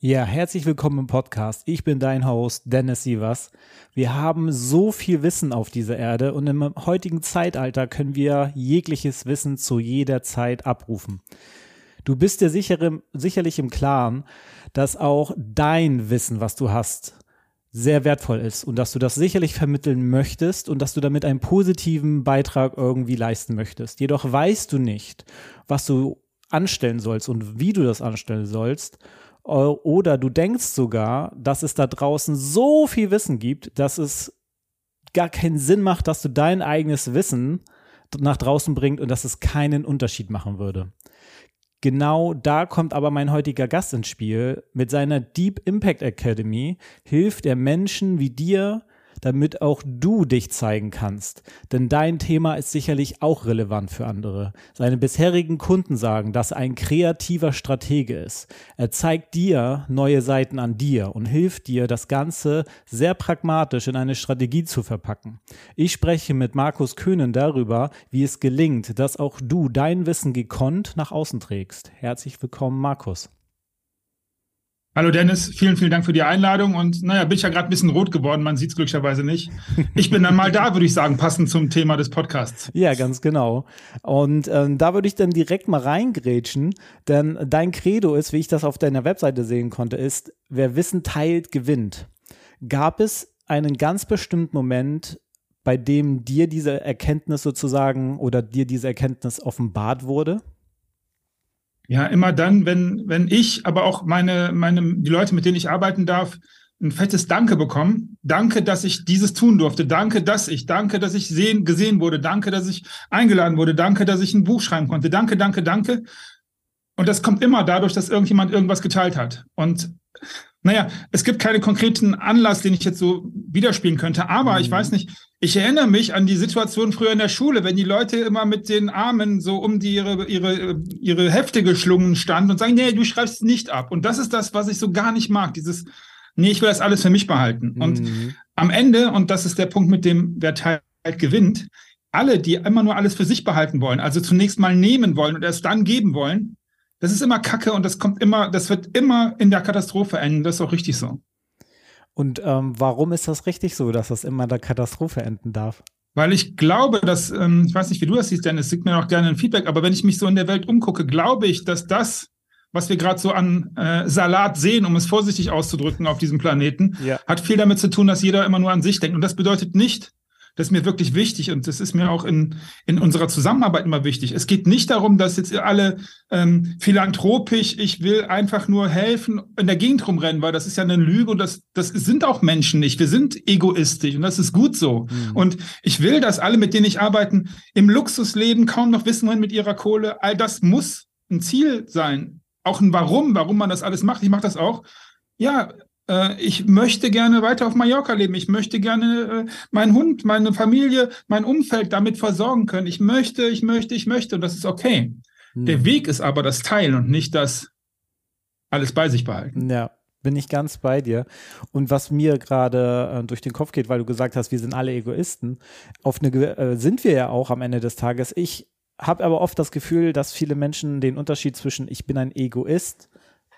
[0.00, 1.64] Ja, herzlich willkommen im Podcast.
[1.66, 3.50] Ich bin dein Host Dennis Sievers.
[3.94, 9.26] Wir haben so viel Wissen auf dieser Erde und im heutigen Zeitalter können wir jegliches
[9.26, 11.20] Wissen zu jeder Zeit abrufen.
[12.04, 14.22] Du bist dir sicher, sicherlich im Klaren,
[14.72, 17.18] dass auch dein Wissen, was du hast,
[17.72, 21.40] sehr wertvoll ist und dass du das sicherlich vermitteln möchtest und dass du damit einen
[21.40, 23.98] positiven Beitrag irgendwie leisten möchtest.
[23.98, 25.24] Jedoch weißt du nicht,
[25.66, 28.98] was du anstellen sollst und wie du das anstellen sollst
[29.48, 34.38] oder du denkst sogar, dass es da draußen so viel Wissen gibt, dass es
[35.14, 37.62] gar keinen Sinn macht, dass du dein eigenes Wissen
[38.18, 40.92] nach draußen bringst und dass es keinen Unterschied machen würde.
[41.80, 44.64] Genau da kommt aber mein heutiger Gast ins Spiel.
[44.74, 48.82] Mit seiner Deep Impact Academy hilft er Menschen wie dir,
[49.20, 51.42] damit auch du dich zeigen kannst.
[51.72, 54.52] Denn dein Thema ist sicherlich auch relevant für andere.
[54.74, 58.48] Seine bisherigen Kunden sagen, dass er ein kreativer Stratege ist.
[58.76, 63.96] Er zeigt dir neue Seiten an dir und hilft dir, das Ganze sehr pragmatisch in
[63.96, 65.40] eine Strategie zu verpacken.
[65.76, 70.94] Ich spreche mit Markus Köhnen darüber, wie es gelingt, dass auch du dein Wissen gekonnt
[70.96, 71.90] nach außen trägst.
[71.94, 73.30] Herzlich willkommen, Markus.
[74.96, 76.74] Hallo Dennis, vielen, vielen Dank für die Einladung.
[76.74, 79.50] Und naja, bin ich ja gerade ein bisschen rot geworden, man sieht es glücklicherweise nicht.
[79.94, 82.70] Ich bin dann mal da, würde ich sagen, passend zum Thema des Podcasts.
[82.78, 83.66] Ja, ganz genau.
[84.02, 86.74] Und ähm, da würde ich dann direkt mal reingrätschen,
[87.06, 91.02] denn dein Credo ist, wie ich das auf deiner Webseite sehen konnte, ist, wer Wissen
[91.02, 92.08] teilt, gewinnt.
[92.66, 95.20] Gab es einen ganz bestimmten Moment,
[95.64, 100.40] bei dem dir diese Erkenntnis sozusagen oder dir diese Erkenntnis offenbart wurde?
[101.88, 105.70] Ja, immer dann, wenn, wenn ich, aber auch meine, meine, die Leute, mit denen ich
[105.70, 106.38] arbeiten darf,
[106.80, 108.18] ein fettes Danke bekommen.
[108.22, 109.86] Danke, dass ich dieses tun durfte.
[109.86, 112.20] Danke, dass ich, danke, dass ich sehen, gesehen wurde.
[112.20, 113.74] Danke, dass ich eingeladen wurde.
[113.74, 115.10] Danke, dass ich ein Buch schreiben konnte.
[115.10, 116.02] Danke, danke, danke.
[116.96, 119.44] Und das kommt immer dadurch, dass irgendjemand irgendwas geteilt hat.
[119.54, 119.90] Und
[120.62, 124.60] naja, es gibt keinen konkreten Anlass, den ich jetzt so widerspielen könnte, aber mhm.
[124.60, 125.10] ich weiß nicht,
[125.40, 128.68] ich erinnere mich an die Situation früher in der Schule, wenn die Leute immer mit
[128.68, 133.04] den Armen so um die ihre, ihre, ihre Hefte geschlungen standen und sagen, nee, du
[133.04, 133.92] schreibst es nicht ab.
[133.92, 135.84] Und das ist das, was ich so gar nicht mag, dieses,
[136.34, 137.74] nee, ich will das alles für mich behalten.
[137.76, 137.82] Mhm.
[137.82, 138.02] Und
[138.56, 140.82] am Ende, und das ist der Punkt mit dem, wer teilt,
[141.18, 141.68] gewinnt,
[142.10, 145.44] alle, die immer nur alles für sich behalten wollen, also zunächst mal nehmen wollen und
[145.44, 146.56] erst dann geben wollen,
[147.00, 150.42] das ist immer Kacke und das kommt immer, das wird immer in der Katastrophe enden.
[150.42, 151.20] Das ist auch richtig so.
[152.14, 155.84] Und ähm, warum ist das richtig so, dass das immer in der Katastrophe enden darf?
[156.14, 158.98] Weil ich glaube, dass, ähm, ich weiß nicht, wie du das siehst, Dennis, gib mir
[158.98, 161.64] auch gerne ein Feedback, aber wenn ich mich so in der Welt umgucke, glaube ich,
[161.64, 162.30] dass das,
[162.72, 166.98] was wir gerade so an äh, Salat sehen, um es vorsichtig auszudrücken auf diesem Planeten,
[167.04, 167.20] ja.
[167.28, 169.14] hat viel damit zu tun, dass jeder immer nur an sich denkt.
[169.14, 170.10] Und das bedeutet nicht,
[170.58, 174.02] das ist mir wirklich wichtig und das ist mir auch in, in unserer Zusammenarbeit immer
[174.02, 174.32] wichtig.
[174.32, 175.98] Es geht nicht darum, dass jetzt alle
[176.32, 180.82] ähm, philanthropisch, ich will einfach nur helfen, in der Gegend rumrennen, weil das ist ja
[180.82, 182.98] eine Lüge und das, das sind auch Menschen nicht.
[182.98, 185.06] Wir sind egoistisch und das ist gut so.
[185.08, 185.36] Mhm.
[185.36, 187.44] Und ich will, dass alle, mit denen ich arbeite,
[187.74, 190.24] im Luxus leben, kaum noch wissen wollen mit ihrer Kohle.
[190.24, 192.40] All das muss ein Ziel sein.
[192.64, 194.24] Auch ein Warum, warum man das alles macht.
[194.24, 194.82] Ich mache das auch.
[195.36, 195.72] Ja,
[196.38, 198.34] ich möchte gerne weiter auf Mallorca leben.
[198.34, 202.86] Ich möchte gerne äh, meinen Hund, meine Familie, mein Umfeld damit versorgen können.
[202.86, 204.36] Ich möchte, ich möchte, ich möchte.
[204.36, 205.14] Und das ist okay.
[205.52, 205.66] Hm.
[205.66, 207.70] Der Weg ist aber das Teilen und nicht das
[208.70, 209.68] alles bei sich behalten.
[209.70, 209.90] Ja.
[210.20, 211.26] Bin ich ganz bei dir.
[211.70, 214.74] Und was mir gerade äh, durch den Kopf geht, weil du gesagt hast, wir sind
[214.74, 215.60] alle Egoisten,
[216.02, 218.32] auf eine äh, sind wir ja auch am Ende des Tages.
[218.36, 218.68] Ich
[219.00, 223.08] habe aber oft das Gefühl, dass viele Menschen den Unterschied zwischen ich bin ein Egoist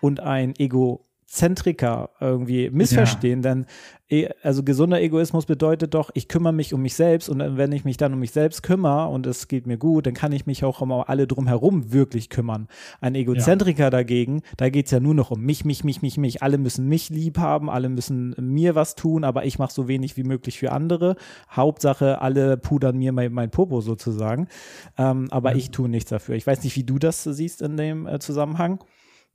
[0.03, 3.55] und ein Ego Egozentriker irgendwie missverstehen, ja.
[3.55, 3.67] denn
[4.09, 7.85] e, also gesunder Egoismus bedeutet doch, ich kümmere mich um mich selbst und wenn ich
[7.85, 10.65] mich dann um mich selbst kümmere und es geht mir gut, dann kann ich mich
[10.65, 12.67] auch um alle drumherum wirklich kümmern.
[13.00, 13.91] Ein Egozentriker ja.
[13.91, 16.43] dagegen, da geht's ja nur noch um mich, mich, mich, mich, mich.
[16.43, 20.17] Alle müssen mich lieb haben, alle müssen mir was tun, aber ich mache so wenig
[20.17, 21.15] wie möglich für andere.
[21.49, 24.49] Hauptsache, alle pudern mir mein, mein Popo sozusagen.
[24.99, 25.59] Ähm, aber ja.
[25.59, 26.35] ich tue nichts dafür.
[26.35, 28.81] Ich weiß nicht, wie du das siehst in dem äh, Zusammenhang.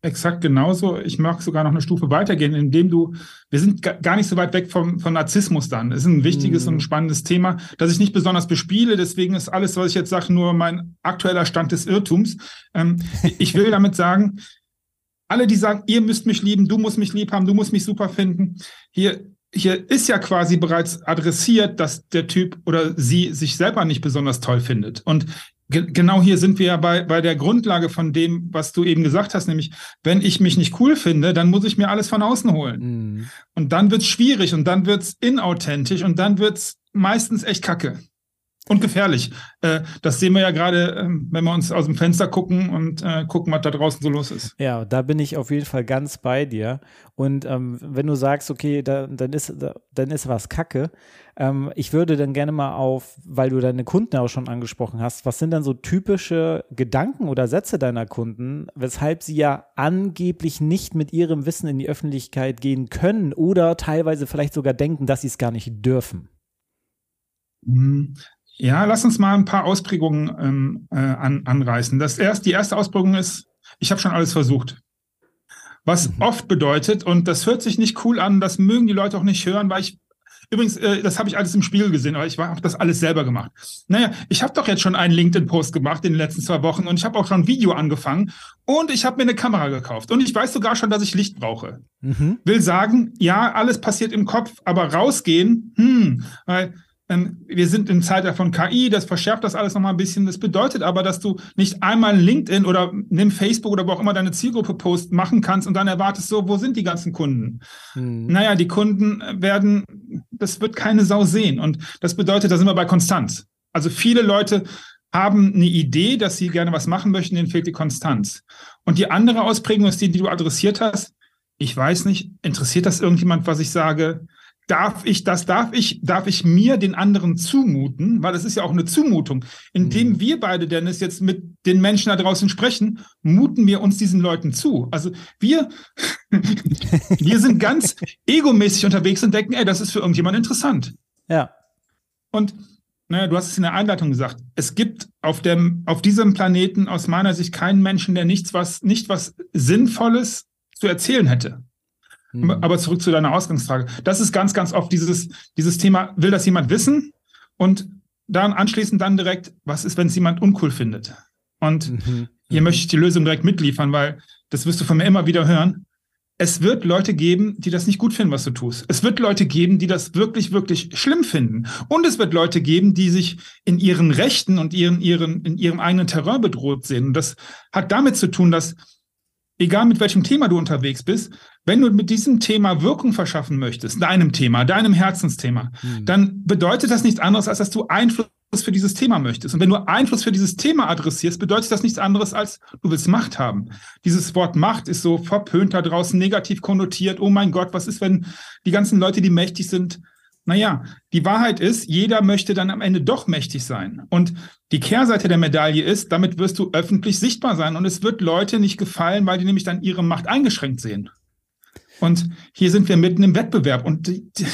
[0.06, 1.00] Exakt genauso.
[1.00, 3.16] Ich mag sogar noch eine Stufe weitergehen, indem du,
[3.50, 5.92] wir sind gar nicht so weit weg vom, von Narzissmus dann.
[5.92, 6.70] Es ist ein wichtiges mm.
[6.70, 8.98] und spannendes Thema, das ich nicht besonders bespiele.
[8.98, 12.38] Deswegen ist alles, was ich jetzt sage, nur mein aktueller Stand des Irrtums.
[12.76, 12.98] Ähm,
[13.40, 14.42] ich will damit sagen,
[15.28, 17.84] alle, die sagen, ihr müsst mich lieben, du musst mich lieb haben, du musst mich
[17.84, 18.58] super finden.
[18.92, 24.02] Hier, hier ist ja quasi bereits adressiert, dass der Typ oder sie sich selber nicht
[24.02, 25.02] besonders toll findet.
[25.04, 25.26] Und
[25.70, 29.34] genau hier sind wir ja bei, bei der Grundlage von dem, was du eben gesagt
[29.34, 29.72] hast, nämlich,
[30.04, 32.80] wenn ich mich nicht cool finde, dann muss ich mir alles von außen holen.
[32.80, 33.30] Mhm.
[33.56, 38.00] Und dann wird's schwierig und dann wird's inauthentisch und dann wird's meistens echt kacke.
[38.68, 39.32] Und gefährlich.
[39.62, 43.04] Äh, das sehen wir ja gerade, ähm, wenn wir uns aus dem Fenster gucken und
[43.04, 44.56] äh, gucken, was da draußen so los ist.
[44.58, 46.80] Ja, da bin ich auf jeden Fall ganz bei dir.
[47.14, 50.90] Und ähm, wenn du sagst, okay, da, dann, ist, da, dann ist was Kacke,
[51.38, 55.28] ähm, ich würde dann gerne mal auf, weil du deine Kunden auch schon angesprochen hast,
[55.28, 60.96] was sind dann so typische Gedanken oder Sätze deiner Kunden, weshalb sie ja angeblich nicht
[60.96, 65.28] mit ihrem Wissen in die Öffentlichkeit gehen können oder teilweise vielleicht sogar denken, dass sie
[65.28, 66.30] es gar nicht dürfen?
[68.58, 72.00] Ja, lass uns mal ein paar Ausprägungen ähm, äh, an, anreißen.
[72.00, 73.48] Das erst, die erste Ausprägung ist,
[73.80, 74.82] ich habe schon alles versucht.
[75.84, 76.22] Was mhm.
[76.22, 79.46] oft bedeutet, und das hört sich nicht cool an, das mögen die Leute auch nicht
[79.46, 80.00] hören, weil ich
[80.52, 83.24] Übrigens, äh, das habe ich alles im Spiegel gesehen, aber ich habe das alles selber
[83.24, 83.52] gemacht.
[83.88, 86.98] Naja, ich habe doch jetzt schon einen LinkedIn-Post gemacht in den letzten zwei Wochen und
[86.98, 88.32] ich habe auch schon ein Video angefangen
[88.66, 91.40] und ich habe mir eine Kamera gekauft und ich weiß sogar schon, dass ich Licht
[91.40, 91.82] brauche.
[92.02, 92.40] Mhm.
[92.44, 96.76] Will sagen, ja, alles passiert im Kopf, aber rausgehen, hm, weil
[97.08, 100.26] wir sind im Zeitalter von KI, das verschärft das alles nochmal ein bisschen.
[100.26, 104.14] Das bedeutet aber, dass du nicht einmal LinkedIn oder nimm Facebook oder wo auch immer
[104.14, 107.60] deine Zielgruppe Post machen kannst und dann erwartest so, wo sind die ganzen Kunden?
[107.94, 108.26] Hm.
[108.26, 109.84] Naja, die Kunden werden,
[110.32, 111.60] das wird keine Sau sehen.
[111.60, 113.46] Und das bedeutet, da sind wir bei Konstanz.
[113.72, 114.64] Also viele Leute
[115.14, 118.42] haben eine Idee, dass sie gerne was machen möchten, denen fehlt die Konstanz.
[118.84, 121.14] Und die andere Ausprägung ist die, die du adressiert hast.
[121.58, 124.26] Ich weiß nicht, interessiert das irgendjemand, was ich sage?
[124.68, 128.64] Darf ich das, darf ich, darf ich mir den anderen zumuten, weil es ist ja
[128.64, 129.46] auch eine Zumutung.
[129.74, 130.20] Indem mhm.
[130.20, 134.54] wir beide, Dennis, jetzt mit den Menschen da draußen sprechen, muten wir uns diesen Leuten
[134.54, 134.88] zu.
[134.92, 135.70] Also wir,
[136.30, 137.96] wir sind ganz
[138.26, 140.94] egomäßig unterwegs und denken, ey, das ist für irgendjemand interessant.
[141.28, 141.52] Ja.
[142.32, 142.54] Und
[143.08, 144.38] naja, du hast es in der Einleitung gesagt.
[144.56, 148.82] Es gibt auf dem, auf diesem Planeten aus meiner Sicht keinen Menschen, der nichts was,
[148.82, 151.64] nicht was Sinnvolles zu erzählen hätte.
[152.42, 152.52] Mhm.
[152.52, 153.88] Aber zurück zu deiner Ausgangsfrage.
[154.04, 157.14] Das ist ganz, ganz oft dieses, dieses Thema, will das jemand wissen?
[157.58, 157.88] Und
[158.28, 161.14] dann anschließend dann direkt, was ist, wenn es jemand uncool findet?
[161.60, 162.28] Und mhm.
[162.50, 165.48] hier möchte ich die Lösung direkt mitliefern, weil das wirst du von mir immer wieder
[165.48, 165.86] hören.
[166.38, 168.84] Es wird Leute geben, die das nicht gut finden, was du tust.
[168.90, 171.68] Es wird Leute geben, die das wirklich, wirklich schlimm finden.
[171.88, 175.80] Und es wird Leute geben, die sich in ihren Rechten und ihren, ihren, in ihrem
[175.80, 177.08] eigenen Terror bedroht sehen.
[177.08, 177.38] Und das
[177.72, 178.76] hat damit zu tun, dass
[179.60, 181.32] egal mit welchem Thema du unterwegs bist,
[181.66, 186.06] wenn du mit diesem Thema Wirkung verschaffen möchtest, deinem Thema, deinem Herzensthema, mhm.
[186.06, 188.30] dann bedeutet das nichts anderes, als dass du Einfluss
[188.64, 189.56] für dieses Thema möchtest.
[189.56, 193.08] Und wenn du Einfluss für dieses Thema adressierst, bedeutet das nichts anderes, als du willst
[193.08, 193.70] Macht haben.
[194.06, 197.20] Dieses Wort Macht ist so verpönt da draußen, negativ konnotiert.
[197.20, 198.28] Oh mein Gott, was ist, wenn
[198.66, 200.00] die ganzen Leute, die mächtig sind,
[200.48, 204.04] naja, die Wahrheit ist, jeder möchte dann am Ende doch mächtig sein.
[204.10, 204.36] Und
[204.72, 207.76] die Kehrseite der Medaille ist, damit wirst du öffentlich sichtbar sein.
[207.76, 211.10] Und es wird Leute nicht gefallen, weil die nämlich dann ihre Macht eingeschränkt sehen.
[212.00, 213.86] Und hier sind wir mitten im Wettbewerb.
[213.86, 214.46] Und die, die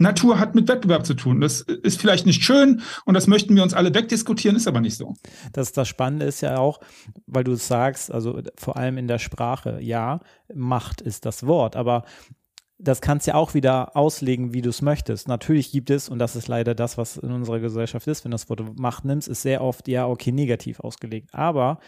[0.00, 1.40] Natur hat mit Wettbewerb zu tun.
[1.40, 4.96] Das ist vielleicht nicht schön und das möchten wir uns alle wegdiskutieren, ist aber nicht
[4.96, 5.14] so.
[5.52, 6.80] Das, das Spannende ist ja auch,
[7.26, 10.20] weil du es sagst, also vor allem in der Sprache, ja,
[10.52, 12.04] Macht ist das Wort, aber
[12.78, 15.28] das kannst du ja auch wieder auslegen, wie du es möchtest.
[15.28, 18.48] Natürlich gibt es, und das ist leider das, was in unserer Gesellschaft ist, wenn das
[18.48, 21.28] Wort Macht nimmst, ist sehr oft, ja, okay, negativ ausgelegt.
[21.32, 21.78] Aber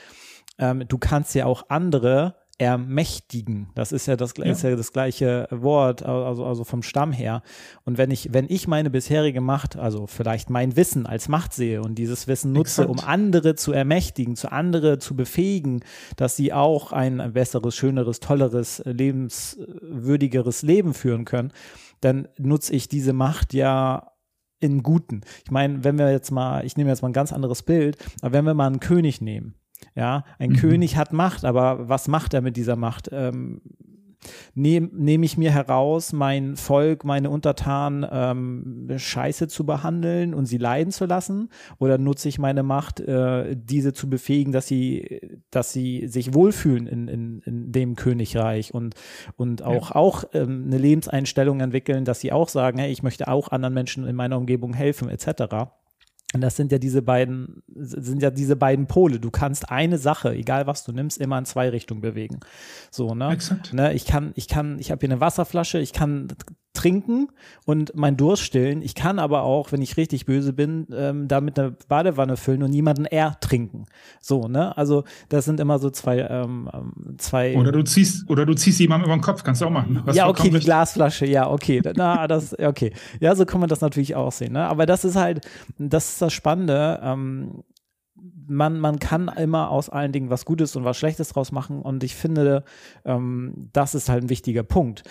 [0.59, 3.71] ähm, du kannst ja auch andere ermächtigen.
[3.75, 4.45] Das ist ja das, ja.
[4.45, 7.43] Ist ja das gleiche Wort, also, also vom Stamm her.
[7.85, 11.83] Und wenn ich, wenn ich meine bisherige Macht, also vielleicht mein Wissen als Macht sehe
[11.83, 13.01] und dieses Wissen nutze, Exakt.
[13.01, 15.81] um andere zu ermächtigen, zu andere zu befähigen,
[16.17, 21.53] dass sie auch ein besseres, schöneres, tolleres, lebenswürdigeres Leben führen können,
[22.01, 24.13] dann nutze ich diese Macht ja
[24.61, 25.23] in Guten.
[25.45, 28.33] Ich meine, wenn wir jetzt mal, ich nehme jetzt mal ein ganz anderes Bild, aber
[28.33, 29.57] wenn wir mal einen König nehmen,
[29.95, 30.57] ja, ein mhm.
[30.57, 33.11] König hat Macht, aber was macht er mit dieser Macht?
[33.13, 33.61] Ähm,
[34.55, 40.59] nehme nehm ich mir heraus, mein Volk, meine Untertanen ähm, scheiße zu behandeln und sie
[40.59, 41.49] leiden zu lassen?
[41.79, 46.87] Oder nutze ich meine Macht, äh, diese zu befähigen, dass sie, dass sie sich wohlfühlen
[46.87, 48.95] in, in, in dem Königreich und,
[49.37, 49.97] und auch, ja.
[49.97, 54.07] auch ähm, eine Lebenseinstellung entwickeln, dass sie auch sagen, hey, ich möchte auch anderen Menschen
[54.07, 55.73] in meiner Umgebung helfen, etc.
[56.33, 59.21] Und das sind ja diese beiden, sind ja diese beiden Pole.
[59.21, 62.41] Du kannst eine Sache, egal was du nimmst, immer in zwei Richtungen bewegen.
[62.91, 63.31] So, ne?
[63.31, 63.73] Exakt.
[63.73, 66.29] Ne, ich kann, ich kann, ich habe hier eine Wasserflasche, ich kann
[66.73, 67.29] trinken
[67.65, 68.83] und meinen Durst stillen.
[68.83, 72.71] Ich kann aber auch, wenn ich richtig böse bin, ähm, damit eine Badewanne füllen und
[72.71, 73.87] niemanden ertrinken.
[74.21, 74.77] So, ne?
[74.77, 77.57] Also das sind immer so zwei, ähm, ähm zwei.
[77.57, 80.01] Oder du ziehst, oder du ziehst jemanden über den Kopf, kannst du auch machen.
[80.05, 81.83] Was ja, okay, die Glasflasche, ja, okay.
[81.97, 82.93] Na, das, okay.
[83.21, 84.53] Ja, so kann man das natürlich auch sehen.
[84.53, 84.67] Ne?
[84.67, 85.47] Aber das ist halt,
[85.79, 87.01] das ist das Spannende.
[87.03, 87.63] Ähm,
[88.47, 91.83] man, man kann immer aus allen Dingen was Gutes und was Schlechtes draus machen.
[91.83, 92.65] Und ich finde,
[93.05, 95.03] ähm, das ist halt ein wichtiger Punkt.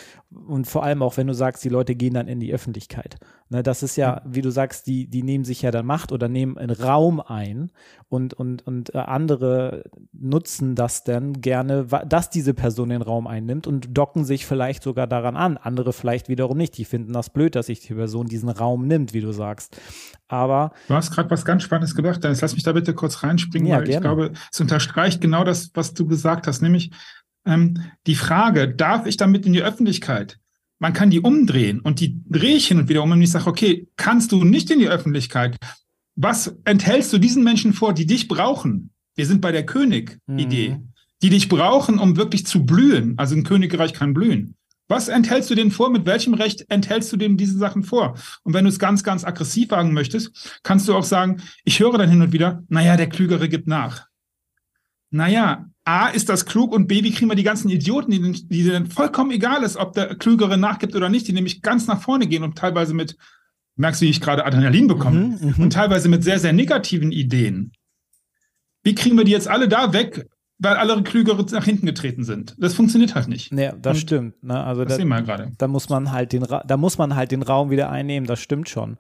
[0.48, 3.18] Und vor allem auch, wenn du sagst, die Leute gehen dann in die Öffentlichkeit.
[3.52, 6.30] Ne, das ist ja, wie du sagst, die, die nehmen sich ja dann Macht oder
[6.30, 7.70] nehmen einen Raum ein
[8.08, 9.84] und, und, und äh, andere
[10.14, 15.06] nutzen das dann gerne, dass diese Person den Raum einnimmt und docken sich vielleicht sogar
[15.06, 15.58] daran an.
[15.58, 16.78] Andere vielleicht wiederum nicht.
[16.78, 19.78] Die finden das blöd, dass sich die Person diesen Raum nimmt, wie du sagst.
[20.30, 20.72] Aber.
[20.88, 22.40] Du hast gerade was ganz Spannendes gedacht, Dennis.
[22.40, 23.96] Lass mich da bitte kurz reinspringen, ja, weil gerne.
[23.96, 26.92] ich glaube, es unterstreicht genau das, was du gesagt hast, nämlich
[27.46, 30.40] ähm, die Frage, darf ich damit in die Öffentlichkeit?
[30.82, 33.46] man kann die umdrehen und die drehe ich hin und wieder um und ich sage,
[33.46, 35.58] okay, kannst du nicht in die Öffentlichkeit?
[36.16, 38.90] Was enthältst du diesen Menschen vor, die dich brauchen?
[39.16, 40.94] Wir sind bei der König-Idee, mhm.
[41.22, 43.14] die dich brauchen, um wirklich zu blühen.
[43.18, 44.56] Also ein Königreich kann blühen.
[44.92, 45.90] Was enthältst du denen vor?
[45.90, 48.16] Mit welchem Recht enthältst du denen diese Sachen vor?
[48.44, 51.98] Und wenn du es ganz, ganz aggressiv wagen möchtest, kannst du auch sagen, ich höre
[51.98, 54.08] dann hin und wieder, naja, der Klügere gibt nach.
[55.10, 58.64] Naja, A, ist das klug und B, wie kriegen wir die ganzen Idioten, die, die
[58.66, 62.28] denen vollkommen egal ist, ob der Klügere nachgibt oder nicht, die nämlich ganz nach vorne
[62.28, 63.16] gehen und teilweise mit,
[63.78, 67.14] merkst du, wie ich gerade Adrenalin bekomme, mhm, mhm, und teilweise mit sehr, sehr negativen
[67.14, 67.72] Ideen.
[68.84, 70.28] Wie kriegen wir die jetzt alle da weg,
[70.62, 72.56] weil alle Klügere nach hinten getreten sind.
[72.60, 73.52] Das funktioniert halt nicht.
[73.52, 74.44] Ja, das Und stimmt.
[74.44, 74.64] Ne?
[74.64, 75.52] Also das da, sehen wir gerade.
[75.58, 78.28] Da muss man halt den, da muss man halt den Raum wieder einnehmen.
[78.28, 78.98] Das stimmt schon.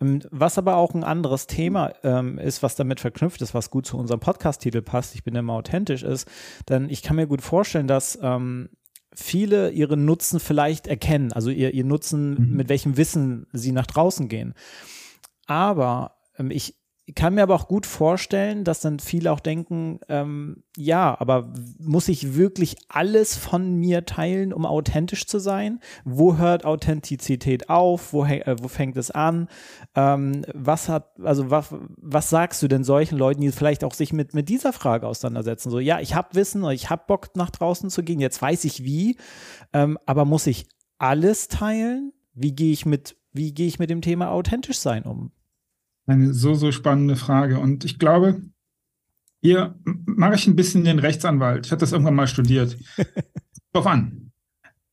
[0.00, 3.86] Ähm, was aber auch ein anderes Thema ähm, ist, was damit verknüpft ist, was gut
[3.86, 5.14] zu unserem Podcast-Titel passt.
[5.14, 6.28] Ich bin immer authentisch ist,
[6.68, 8.70] denn ich kann mir gut vorstellen, dass ähm,
[9.14, 12.56] viele ihren Nutzen vielleicht erkennen, also ihr, ihr Nutzen, mhm.
[12.56, 14.54] mit welchem Wissen sie nach draußen gehen.
[15.46, 16.74] Aber ähm, ich,
[17.06, 21.52] ich kann mir aber auch gut vorstellen, dass dann viele auch denken, ähm, ja, aber
[21.78, 25.80] muss ich wirklich alles von mir teilen, um authentisch zu sein?
[26.04, 28.14] Wo hört Authentizität auf?
[28.14, 29.48] Wo, äh, wo fängt es an?
[29.94, 34.14] Ähm, was hat, also was, was sagst du denn solchen Leuten, die vielleicht auch sich
[34.14, 35.70] mit, mit dieser Frage auseinandersetzen?
[35.70, 38.82] So, ja, ich habe Wissen, ich habe Bock nach draußen zu gehen, jetzt weiß ich
[38.82, 39.18] wie,
[39.74, 42.14] ähm, aber muss ich alles teilen?
[42.32, 45.32] Wie gehe ich mit, wie gehe ich mit dem Thema authentisch sein um?
[46.06, 47.58] Eine so, so spannende Frage.
[47.58, 48.42] Und ich glaube,
[49.40, 51.66] hier mache ich ein bisschen den Rechtsanwalt.
[51.66, 52.78] Ich hatte das irgendwann mal studiert.
[53.72, 54.32] Drauf an.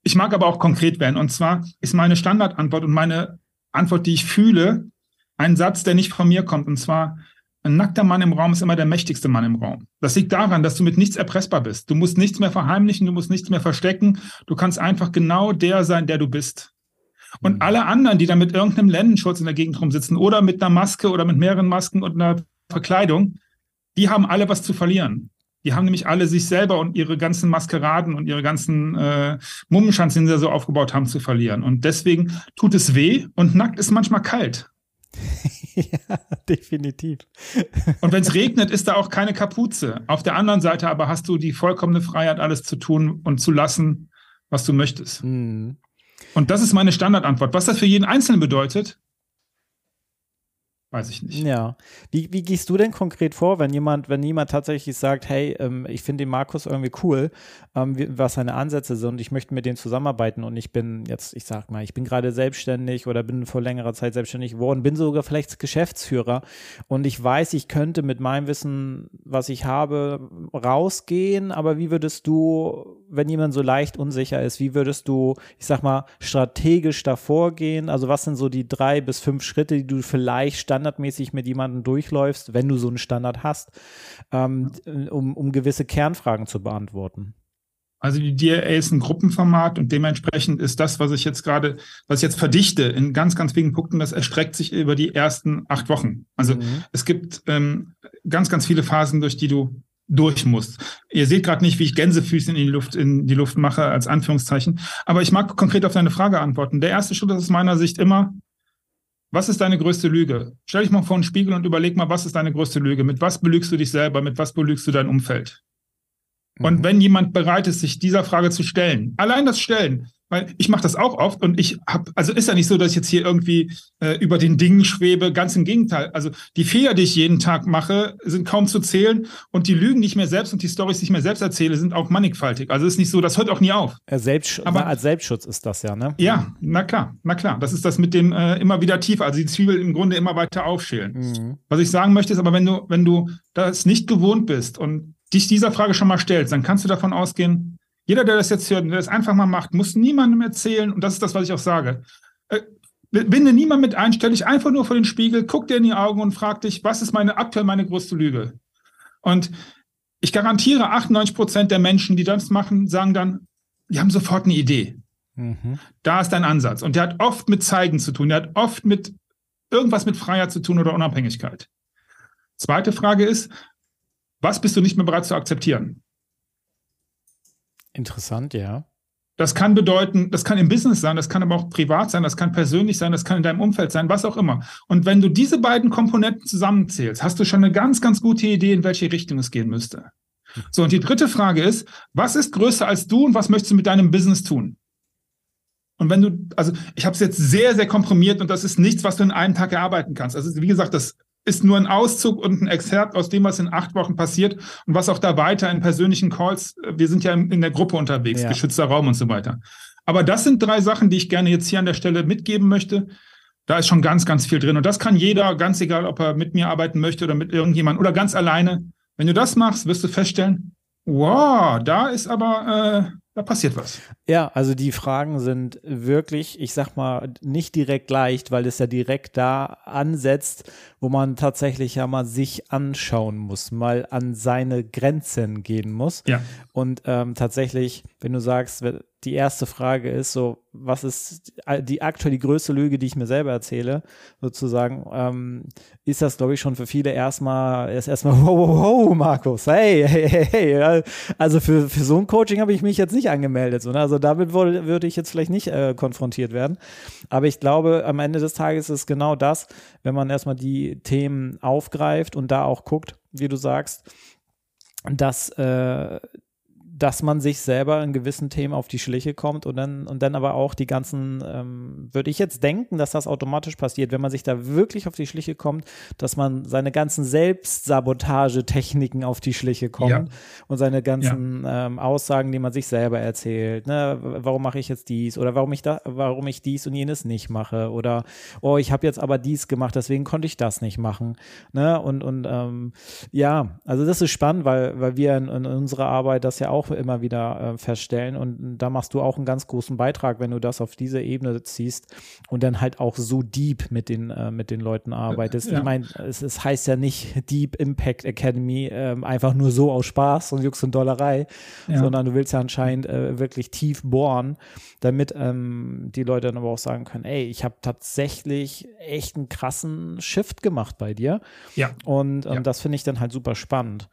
[0.04, 1.18] Ich mag aber auch konkret werden.
[1.18, 3.40] Und zwar ist meine Standardantwort und meine
[3.72, 4.90] Antwort, die ich fühle,
[5.38, 6.68] ein Satz, der nicht von mir kommt.
[6.68, 7.18] Und zwar,
[7.64, 9.88] ein nackter Mann im Raum ist immer der mächtigste Mann im Raum.
[10.00, 11.90] Das liegt daran, dass du mit nichts erpressbar bist.
[11.90, 14.20] Du musst nichts mehr verheimlichen, du musst nichts mehr verstecken.
[14.48, 16.74] Du kannst einfach genau der sein, der du bist.
[17.42, 17.62] Und mhm.
[17.62, 21.10] alle anderen, die da mit irgendeinem Lendenschutz in der Gegend rumsitzen oder mit einer Maske
[21.10, 23.36] oder mit mehreren Masken und einer Verkleidung,
[23.98, 25.30] die haben alle was zu verlieren.
[25.64, 29.38] Die haben nämlich alle sich selber und ihre ganzen Maskeraden und ihre ganzen äh,
[29.70, 31.62] Mummenschanzen, die sie so aufgebaut haben, zu verlieren.
[31.62, 34.72] Und deswegen tut es weh und nackt ist manchmal kalt.
[35.76, 36.20] ja,
[36.50, 37.20] definitiv.
[38.02, 40.02] und wenn es regnet, ist da auch keine Kapuze.
[40.08, 43.52] Auf der anderen Seite aber hast du die vollkommene Freiheit, alles zu tun und zu
[43.52, 44.10] lassen,
[44.50, 45.24] was du möchtest.
[45.24, 45.78] Mhm.
[46.34, 47.54] Und das ist meine Standardantwort.
[47.54, 49.00] Was das für jeden Einzelnen bedeutet,
[50.94, 51.46] Weiß ich nicht.
[51.46, 51.78] Ja.
[52.12, 55.88] Wie, wie gehst du denn konkret vor, wenn jemand, wenn jemand tatsächlich sagt, hey, ähm,
[55.90, 57.32] ich finde den Markus irgendwie cool,
[57.76, 61.34] ähm, was seine Ansätze sind und ich möchte mit dem zusammenarbeiten und ich bin jetzt,
[61.34, 64.98] ich sag mal, ich bin gerade selbstständig oder bin vor längerer Zeit selbstständig geworden, bin
[64.98, 66.42] sogar vielleicht Geschäftsführer
[66.88, 72.28] und ich weiß, ich könnte mit meinem Wissen, was ich habe, rausgehen, aber wie würdest
[72.28, 77.56] du, wenn jemand so leicht unsicher ist, wie würdest du, ich sag mal, strategisch davor
[77.56, 77.90] gehen?
[77.90, 81.46] Also was sind so die drei bis fünf Schritte, die du vielleicht stand standardmäßig mit
[81.46, 83.72] jemandem durchläufst, wenn du so einen Standard hast,
[84.32, 84.72] ähm,
[85.10, 87.36] um, um gewisse Kernfragen zu beantworten?
[88.00, 91.78] Also die DRA ist ein Gruppenformat und dementsprechend ist das, was ich jetzt gerade,
[92.08, 95.66] was ich jetzt verdichte in ganz, ganz wenigen Punkten, das erstreckt sich über die ersten
[95.70, 96.26] acht Wochen.
[96.36, 96.84] Also mhm.
[96.92, 97.94] es gibt ähm,
[98.28, 101.02] ganz, ganz viele Phasen, durch die du durch musst.
[101.10, 104.08] Ihr seht gerade nicht, wie ich Gänsefüßchen in die Luft in die Luft mache als
[104.08, 106.82] Anführungszeichen, aber ich mag konkret auf deine Frage antworten.
[106.82, 108.34] Der erste Schritt ist aus meiner Sicht immer
[109.32, 110.58] was ist deine größte Lüge?
[110.66, 113.06] Stell dich mal vor einen Spiegel und überleg mal, was ist deine größte Lüge?
[113.06, 114.22] Mit was belügst du dich selber?
[114.22, 115.64] Mit was belügst du dein Umfeld?
[116.60, 116.66] Mhm.
[116.66, 120.70] Und wenn jemand bereit ist, sich dieser Frage zu stellen, allein das Stellen, weil ich
[120.70, 123.10] mache das auch oft und ich habe, also ist ja nicht so, dass ich jetzt
[123.10, 126.10] hier irgendwie äh, über den Dingen schwebe, ganz im Gegenteil.
[126.14, 130.02] Also die Fehler, die ich jeden Tag mache, sind kaum zu zählen und die Lügen,
[130.02, 132.72] die ich mir selbst und die Stories, die ich mir selbst erzähle, sind auch mannigfaltig.
[132.72, 133.98] Also ist nicht so, das hört auch nie auf.
[134.10, 136.16] Selbst, Aber als Selbstschutz ist das ja, ne?
[136.18, 137.60] Ja, na klar, na klar.
[137.60, 140.38] Das ist das mit dem äh, immer wieder tiefer, also die Zwiebel im Grunde immer
[140.38, 141.12] weiter aufschälen.
[141.12, 141.58] Mhm.
[141.68, 145.16] Was ich sagen möchte, ist aber, wenn du, wenn du das nicht gewohnt bist und
[145.34, 147.78] dich dieser Frage schon mal stellst, dann kannst du davon ausgehen,
[148.12, 151.14] jeder, der das jetzt hört, der das einfach mal macht, muss niemandem erzählen, und das
[151.14, 152.04] ist das, was ich auch sage.
[152.50, 152.60] Äh,
[153.10, 155.94] binde niemand mit ein, stell dich einfach nur vor den Spiegel, guck dir in die
[155.94, 158.60] Augen und frag dich, was ist meine aktuell meine größte Lüge?
[159.22, 159.50] Und
[160.20, 163.48] ich garantiere, 98 Prozent der Menschen, die das machen, sagen dann,
[163.88, 165.00] die haben sofort eine Idee.
[165.36, 165.80] Mhm.
[166.04, 166.82] Da ist dein Ansatz.
[166.82, 169.16] Und der hat oft mit Zeigen zu tun, der hat oft mit
[169.70, 171.70] irgendwas mit Freiheit zu tun oder Unabhängigkeit.
[172.58, 173.50] Zweite Frage ist,
[174.42, 176.04] was bist du nicht mehr bereit zu akzeptieren?
[177.94, 178.86] Interessant, ja.
[179.38, 182.38] Das kann bedeuten, das kann im Business sein, das kann aber auch privat sein, das
[182.38, 184.62] kann persönlich sein, das kann in deinem Umfeld sein, was auch immer.
[184.88, 188.74] Und wenn du diese beiden Komponenten zusammenzählst, hast du schon eine ganz, ganz gute Idee,
[188.74, 190.12] in welche Richtung es gehen müsste.
[190.72, 193.76] So, und die dritte Frage ist, was ist größer als du und was möchtest du
[193.76, 194.78] mit deinem Business tun?
[195.98, 199.04] Und wenn du, also ich habe es jetzt sehr, sehr komprimiert und das ist nichts,
[199.04, 200.36] was du in einem Tag erarbeiten kannst.
[200.36, 203.74] Also wie gesagt, das ist nur ein Auszug und ein Exzerpt aus dem, was in
[203.74, 204.56] acht Wochen passiert
[204.86, 207.98] und was auch da weiter in persönlichen Calls, äh, wir sind ja in der Gruppe
[207.98, 208.50] unterwegs, ja.
[208.50, 209.60] geschützter Raum und so weiter.
[210.06, 213.08] Aber das sind drei Sachen, die ich gerne jetzt hier an der Stelle mitgeben möchte.
[213.66, 214.78] Da ist schon ganz, ganz viel drin.
[214.78, 218.00] Und das kann jeder, ganz egal, ob er mit mir arbeiten möchte oder mit irgendjemand
[218.00, 218.84] oder ganz alleine.
[219.18, 224.02] Wenn du das machst, wirst du feststellen, wow, da ist aber, äh, da passiert was.
[224.28, 228.88] Ja, also die Fragen sind wirklich, ich sag mal, nicht direkt leicht, weil es ja
[228.88, 230.70] direkt da ansetzt,
[231.00, 236.24] wo man tatsächlich ja mal sich anschauen muss, mal an seine Grenzen gehen muss.
[236.28, 236.42] Ja.
[236.74, 238.84] Und ähm, tatsächlich, wenn du sagst,
[239.24, 243.26] die erste Frage ist so, was ist die aktuell die größte Lüge, die ich mir
[243.26, 244.04] selber erzähle,
[244.42, 245.64] sozusagen, ähm,
[246.06, 250.08] ist das, glaube ich, schon für viele erstmal, ist erstmal, wow, wow, wow, Markus, hey,
[250.08, 251.04] hey, hey, hey.
[251.40, 253.82] Also für, für so ein Coaching habe ich mich jetzt nicht angemeldet.
[253.82, 254.00] So, ne?
[254.00, 256.78] Also damit würde, ich jetzt vielleicht nicht äh, konfrontiert werden.
[257.30, 259.68] Aber ich glaube, am Ende des Tages ist genau das,
[260.04, 264.04] wenn man erstmal die Themen aufgreift und da auch guckt, wie du sagst,
[265.10, 266.20] dass äh,
[267.02, 270.36] dass man sich selber in gewissen Themen auf die Schliche kommt und dann, und dann
[270.36, 274.30] aber auch die ganzen, ähm, würde ich jetzt denken, dass das automatisch passiert, wenn man
[274.30, 275.86] sich da wirklich auf die Schliche kommt,
[276.20, 280.26] dass man seine ganzen Selbstsabotagetechniken auf die Schliche kommt ja.
[280.68, 281.88] und seine ganzen ja.
[281.88, 285.74] ähm, Aussagen, die man sich selber erzählt, ne, warum mache ich jetzt dies oder warum
[285.74, 288.26] ich da, warum ich dies und jenes nicht mache oder
[288.62, 291.36] oh, ich habe jetzt aber dies gemacht, deswegen konnte ich das nicht machen,
[291.74, 292.94] ne, und, und ähm,
[293.32, 296.91] ja, also das ist spannend, weil, weil wir in, in unserer Arbeit das ja auch
[296.96, 298.36] immer wieder äh, feststellen.
[298.36, 301.62] Und da machst du auch einen ganz großen Beitrag, wenn du das auf diese Ebene
[301.64, 302.16] ziehst
[302.50, 305.72] und dann halt auch so deep mit den, äh, mit den Leuten arbeitest.
[305.72, 305.80] Ja.
[305.80, 310.06] Ich meine, es, es, heißt ja nicht Deep Impact Academy äh, einfach nur so aus
[310.06, 311.48] Spaß und Jux und Dollerei,
[311.88, 311.98] ja.
[311.98, 314.58] sondern du willst ja anscheinend äh, wirklich tief bohren,
[315.00, 319.50] damit ähm, die Leute dann aber auch sagen können, ey, ich habe tatsächlich echt einen
[319.50, 321.42] krassen Shift gemacht bei dir.
[321.76, 321.92] Ja.
[322.06, 322.60] Und ähm, ja.
[322.62, 324.10] das finde ich dann halt super spannend.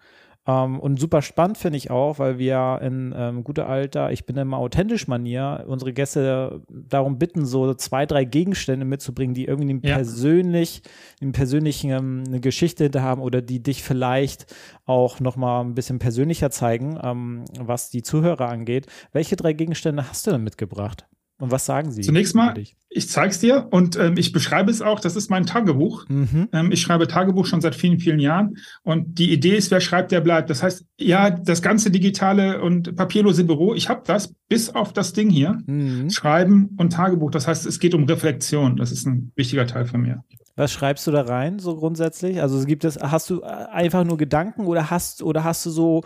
[0.49, 4.37] Ähm, und super spannend finde ich auch, weil wir in ähm, guter Alter, ich bin
[4.39, 9.97] immer authentisch Manier, unsere Gäste darum bitten, so zwei, drei Gegenstände mitzubringen, die irgendwie ja.
[9.97, 10.83] persönlich,
[11.21, 14.47] im persönlichen ähm, eine Geschichte hinter haben oder die dich vielleicht
[14.87, 18.87] auch nochmal ein bisschen persönlicher zeigen, ähm, was die Zuhörer angeht.
[19.13, 21.07] Welche drei Gegenstände hast du denn mitgebracht?
[21.40, 22.03] Und was sagen Sie?
[22.03, 22.55] Zunächst mal,
[22.90, 24.98] ich zeige es dir und ähm, ich beschreibe es auch.
[24.98, 26.09] Das ist mein Tagebuch.
[26.09, 26.48] Mhm.
[26.53, 28.57] Ähm, ich schreibe Tagebuch schon seit vielen, vielen Jahren.
[28.83, 30.51] Und die Idee ist, wer schreibt, der bleibt.
[30.51, 35.12] Das heißt, ja, das ganze digitale und papierlose Büro, ich habe das bis auf das
[35.12, 35.59] Ding hier.
[35.66, 36.11] Mhm.
[36.11, 37.31] Schreiben und Tagebuch.
[37.31, 38.77] Das heißt, es geht um Reflexion.
[38.77, 40.24] Das ist ein wichtiger Teil von mir.
[40.57, 42.42] Was schreibst du da rein, so grundsätzlich?
[42.42, 46.03] Also gibt es, hast du einfach nur Gedanken oder hast, oder hast du so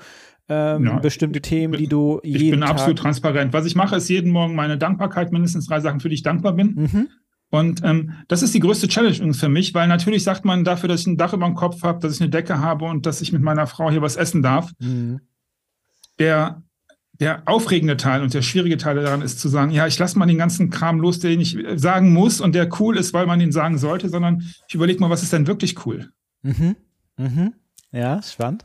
[0.53, 3.53] ähm, ja, bestimmte Themen, die du jeden Ich bin Tag absolut transparent.
[3.53, 6.53] Was ich mache, ist jeden Morgen meine Dankbarkeit, mindestens drei Sachen, für die ich dankbar
[6.53, 6.75] bin.
[6.75, 7.09] Mhm.
[7.51, 11.03] Und ähm, das ist die größte Challenge für mich, weil natürlich sagt man dafür, dass
[11.03, 13.33] ich ein Dach über dem Kopf habe, dass ich eine Decke habe und dass ich
[13.33, 14.73] mit meiner Frau hier was essen darf.
[14.79, 15.21] Mhm.
[16.19, 16.63] Der,
[17.21, 20.27] der aufregende Teil und der schwierige Teil daran ist zu sagen, ja, ich lasse mal
[20.27, 23.53] den ganzen Kram los, den ich sagen muss und der cool ist, weil man ihn
[23.53, 26.11] sagen sollte, sondern ich überlege mal, was ist denn wirklich cool?
[26.43, 26.77] Mhm.
[27.19, 27.55] Mhm.
[27.93, 28.65] Ja, spannend.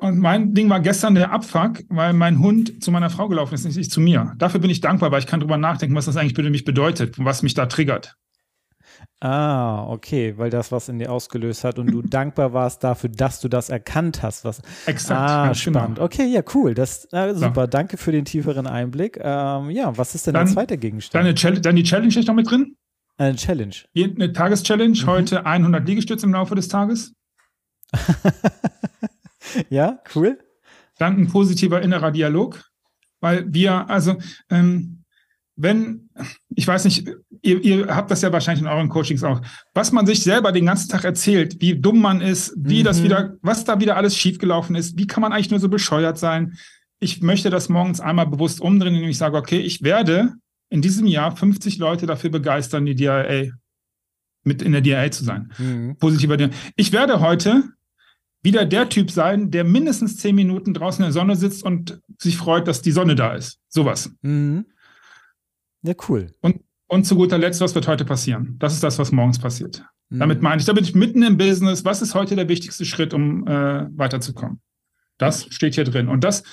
[0.00, 3.64] Und mein Ding war gestern der Abfuck, weil mein Hund zu meiner Frau gelaufen ist,
[3.64, 4.32] nicht zu mir.
[4.38, 7.18] Dafür bin ich dankbar, weil ich kann drüber nachdenken, was das eigentlich für mich bedeutet
[7.18, 8.14] und was mich da triggert.
[9.20, 13.40] Ah, okay, weil das was in dir ausgelöst hat und du dankbar warst dafür, dass
[13.40, 14.44] du das erkannt hast.
[14.44, 15.20] Was, Exakt.
[15.20, 15.54] Ah, genau.
[15.54, 15.98] spannend.
[15.98, 16.74] Okay, ja, cool.
[16.74, 17.66] Das äh, super.
[17.66, 19.18] Danke für den tieferen Einblick.
[19.20, 21.24] Ähm, ja, was ist denn Dann- der zweite Gegenstand?
[21.24, 22.76] Deine Challenge, dann die Challenge ist noch mit drin.
[23.16, 23.74] Eine Challenge.
[23.96, 25.06] Eine Tageschallenge, Mhm.
[25.06, 27.12] heute 100 Liegestütze im Laufe des Tages.
[29.70, 30.38] Ja, cool.
[30.98, 32.64] Dann ein positiver innerer Dialog,
[33.20, 34.16] weil wir, also,
[34.50, 35.04] ähm,
[35.56, 36.08] wenn,
[36.54, 37.08] ich weiß nicht,
[37.42, 39.40] ihr, ihr habt das ja wahrscheinlich in euren Coachings auch,
[39.74, 43.04] was man sich selber den ganzen Tag erzählt, wie dumm man ist, wie das Mhm.
[43.04, 46.56] wieder, was da wieder alles schiefgelaufen ist, wie kann man eigentlich nur so bescheuert sein.
[47.00, 50.34] Ich möchte das morgens einmal bewusst umdrehen, indem ich sage, okay, ich werde
[50.70, 53.50] in diesem Jahr 50 Leute dafür begeistern, die DIA,
[54.44, 55.52] mit in der DIA zu sein.
[55.58, 55.96] Mhm.
[55.98, 56.52] positiver Dinge.
[56.76, 57.64] Ich werde heute
[58.42, 62.36] wieder der Typ sein, der mindestens zehn Minuten draußen in der Sonne sitzt und sich
[62.36, 63.58] freut, dass die Sonne da ist.
[63.68, 64.10] Sowas.
[64.22, 64.66] Mhm.
[65.82, 66.32] Ja, cool.
[66.88, 68.56] Und zu guter Letzt, was wird heute passieren?
[68.58, 69.84] Das ist das, was morgens passiert.
[70.08, 70.18] Mhm.
[70.20, 71.84] Damit meine ich, da bin ich mitten im Business.
[71.84, 74.60] Was ist heute der wichtigste Schritt, um äh, weiterzukommen?
[75.18, 76.08] Das steht hier drin.
[76.08, 76.44] Und das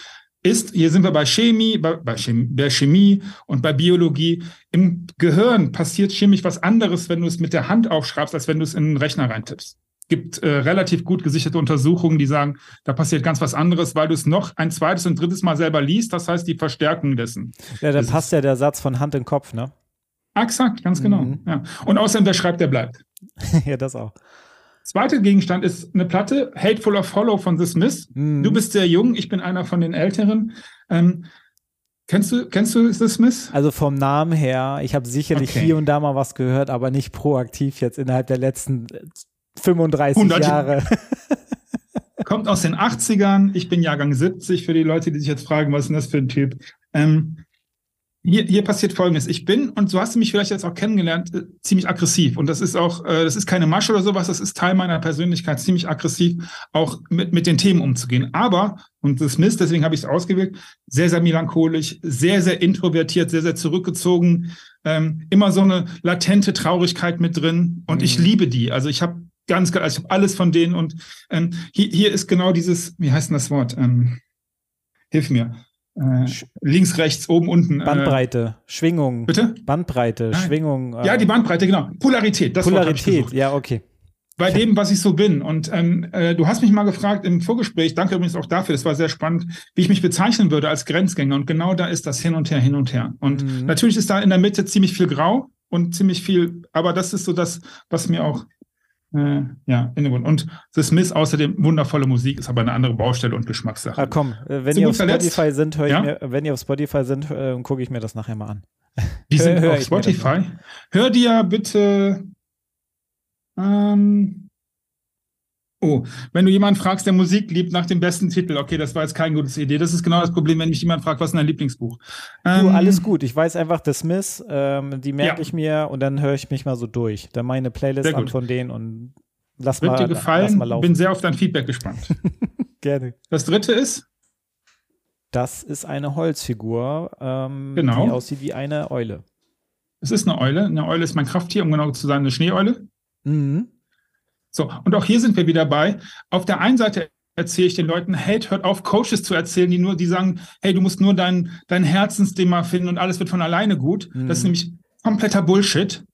[0.43, 4.43] ist, hier sind wir bei Chemie, bei, bei, Chemie, bei Chemie und bei Biologie.
[4.71, 8.59] Im Gehirn passiert chemisch was anderes, wenn du es mit der Hand aufschreibst, als wenn
[8.59, 9.77] du es in einen Rechner reintippst.
[10.07, 14.13] Gibt äh, relativ gut gesicherte Untersuchungen, die sagen, da passiert ganz was anderes, weil du
[14.13, 16.13] es noch ein zweites und drittes Mal selber liest.
[16.13, 17.53] Das heißt, die Verstärkung dessen.
[17.81, 19.71] Ja, da Das passt ja der Satz von Hand in Kopf, ne?
[20.35, 21.21] Exakt, ganz genau.
[21.23, 21.39] Mhm.
[21.47, 21.63] Ja.
[21.85, 23.03] Und außerdem, wer schreibt, der bleibt.
[23.65, 24.13] ja, das auch.
[24.83, 28.07] Zweiter Gegenstand ist eine Platte, Hateful of Hollow von The Smiths.
[28.13, 28.43] Mhm.
[28.43, 30.51] Du bist sehr jung, ich bin einer von den Älteren.
[30.91, 31.25] Ähm,
[32.07, 33.49] kennst du, kennst du The Smiths?
[33.51, 35.61] Also vom Namen her, ich habe sicherlich Okay.
[35.61, 38.85] hier und da mal was gehört, aber nicht proaktiv jetzt innerhalb der letzten
[39.59, 40.83] 35 100 Jahre.
[42.25, 43.51] Kommt aus den 80ern.
[43.53, 46.07] Ich bin Jahrgang 70 für die Leute, die sich jetzt fragen, was ist denn das
[46.07, 46.57] für ein Typ?
[46.93, 47.45] Ähm,
[48.27, 49.27] hier, hier passiert Folgendes.
[49.27, 52.37] Ich bin, und so hast du mich vielleicht jetzt auch kennengelernt, äh, ziemlich aggressiv.
[52.37, 54.97] Und das ist auch, äh, das ist keine Masche oder sowas, das ist Teil meiner
[54.97, 58.29] Persönlichkeit, ziemlich aggressiv, auch mit, mit den Themen umzugehen.
[58.33, 63.29] Aber, und das Mist, deswegen habe ich es ausgewählt, sehr, sehr melancholisch, sehr, sehr introvertiert,
[63.29, 64.51] sehr, sehr zurückgezogen,
[64.83, 67.83] ähm, immer so eine latente Traurigkeit mit drin.
[67.85, 68.25] Und ich Mhm.
[68.25, 68.71] liebe die.
[68.71, 70.95] Also ich habe ganz, also ich habe alles von denen und
[71.29, 73.75] ähm, hier, hier ist genau dieses, wie heißt denn das Wort?
[73.77, 74.19] Ähm,
[75.11, 75.55] hilf mir.
[75.97, 76.25] Äh,
[76.61, 77.79] links, rechts, oben, unten.
[77.79, 79.25] Äh, Bandbreite, Schwingung.
[79.25, 79.55] bitte?
[79.63, 80.41] Bandbreite, Nein.
[80.47, 80.93] Schwingung.
[81.05, 81.89] Ja, äh, die Bandbreite, genau.
[81.99, 83.81] Polarität, das Polarität, ja, okay.
[84.37, 85.41] Bei dem, was ich so bin.
[85.41, 88.83] Und ähm, äh, du hast mich mal gefragt im Vorgespräch, danke übrigens auch dafür, das
[88.83, 91.33] war sehr spannend, wie ich mich bezeichnen würde als Grenzgänger.
[91.35, 93.13] Und genau da ist das hin und her, hin und her.
[93.21, 93.65] Und Mhm.
[93.65, 97.23] natürlich ist da in der Mitte ziemlich viel Grau und ziemlich viel, aber das ist
[97.23, 98.45] so das, was mir auch
[99.17, 100.25] äh, ja, innewohnt.
[100.27, 104.01] Und The Smiths außerdem wundervolle Musik, ist aber eine andere Baustelle und Geschmackssache.
[104.01, 104.95] Ah, komm, äh, wenn ihr auf
[105.51, 106.01] sind, Ja?
[106.01, 108.63] mir, wenn ihr auf Spotify sind, äh, gucke ich mir das nachher mal an.
[109.31, 110.43] Die sind hör- auf Spotify.
[110.91, 112.23] Hör dir bitte.
[113.57, 114.44] Ähm,
[115.85, 119.03] oh, wenn du jemanden fragst, der Musik liebt, nach dem besten Titel, okay, das war
[119.03, 119.77] jetzt keine gute Idee.
[119.77, 121.97] Das ist genau das Problem, wenn mich jemand fragt, was ist dein Lieblingsbuch?
[122.43, 123.23] Du, Ähm, alles gut.
[123.23, 125.41] Ich weiß einfach The Smiths, ähm, die merke Ja.
[125.41, 127.29] ich mir und dann höre ich mich mal so durch.
[127.33, 129.13] Dann meine Playlist an von denen und
[129.57, 130.57] lass Wird mal, dir lass gefallen?
[130.57, 130.81] mal laufen.
[130.81, 131.99] Bin sehr auf dein Feedback gespannt.
[132.81, 133.13] Gerne.
[133.29, 134.07] Das dritte ist,
[135.31, 138.05] Das ist eine Holzfigur, ähm, Genau.
[138.05, 139.23] die aussieht wie eine Eule.
[140.01, 140.65] es ist eine Eule.
[140.65, 142.87] Eine Eule ist mein Krafttier, um genau zu sein, eine Schneeeule.
[143.23, 143.69] Mhm.
[144.55, 145.97] So, und auch hier sind wir wieder bei.
[146.29, 149.77] Auf der einen Seite erzähle ich den Leuten, hey, hört auf, Coaches zu erzählen, die
[149.77, 153.41] nur, die sagen, hey, du musst nur dein, dein Herzensthema finden und alles wird von
[153.41, 154.09] alleine gut.
[154.13, 154.27] Mhm.
[154.27, 154.71] Das ist nämlich
[155.03, 156.05] kompletter Bullshit.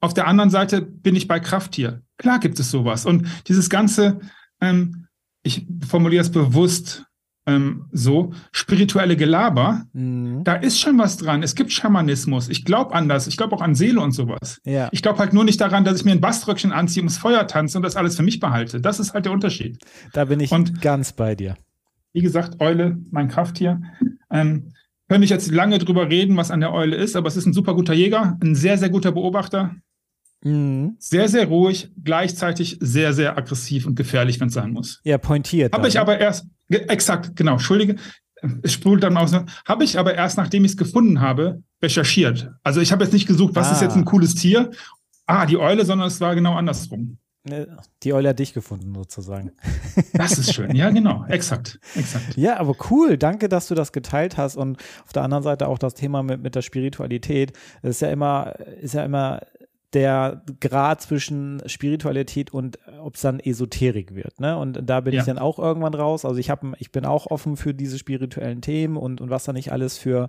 [0.00, 2.02] Auf der anderen Seite bin ich bei Krafttier.
[2.18, 3.06] Klar gibt es sowas.
[3.06, 4.20] Und dieses ganze,
[4.60, 5.06] ähm,
[5.42, 7.06] ich formuliere es bewusst
[7.48, 10.44] ähm, so, spirituelle Gelaber, Mhm.
[10.44, 11.42] da ist schon was dran.
[11.42, 12.48] Es gibt Schamanismus.
[12.48, 13.26] Ich glaube an das.
[13.26, 14.60] Ich glaube auch an Seele und sowas.
[14.64, 17.46] Ja, Ich glaube halt nur nicht daran, dass ich mir ein Baströckchen anziehe, ums Feuer
[17.46, 18.80] tanze und das alles für mich behalte.
[18.80, 19.78] Das ist halt der Unterschied.
[20.12, 21.56] da bin ich Und- ganz bei dir.
[22.12, 23.80] Wie gesagt, Eule, mein Krafttier.
[24.30, 24.72] Ähm,
[25.08, 27.52] könnte ich jetzt lange drüber reden, was an der Eule ist, aber es ist ein
[27.54, 29.74] super guter Jäger, ein sehr, sehr guter Beobachter,
[30.44, 30.96] Mhm.
[30.98, 35.00] sehr, sehr ruhig, gleichzeitig sehr, sehr aggressiv und gefährlich, wenn es sein muss.
[35.04, 35.72] Ja, pointiert.
[35.72, 36.00] Habe ich ne?
[36.00, 37.96] aber erst, exakt, genau, Entschuldige,
[38.62, 39.32] es sprudelt dann aus,
[39.66, 42.50] habe ich aber erst, nachdem ich es gefunden habe, recherchiert.
[42.62, 43.84] Also ich habe jetzt nicht gesucht, was ist Ah.
[43.86, 44.70] jetzt ein cooles Tier?
[45.26, 47.18] Ah, die Eule, sondern es war genau andersrum.
[47.44, 49.52] Ne, Die Eule hat dich gefunden, sozusagen.
[50.12, 50.74] Das ist schön.
[50.74, 51.24] Ja, genau.
[51.28, 51.78] Exakt.
[51.94, 52.36] Exakt.
[52.36, 53.16] Ja, aber cool.
[53.16, 54.56] Danke, dass du das geteilt hast.
[54.56, 57.52] Und auf der anderen Seite auch das Thema mit, mit der Spiritualität.
[57.82, 59.40] Das ist ja immer, ist ja immer
[59.94, 64.38] der Grad zwischen Spiritualität und äh, ob es dann Esoterik wird.
[64.40, 64.56] Ne?
[64.58, 65.20] Und da bin ja.
[65.20, 66.24] ich dann auch irgendwann raus.
[66.24, 69.52] Also ich habe, ich bin auch offen für diese spirituellen Themen und, und was da
[69.52, 70.28] nicht alles für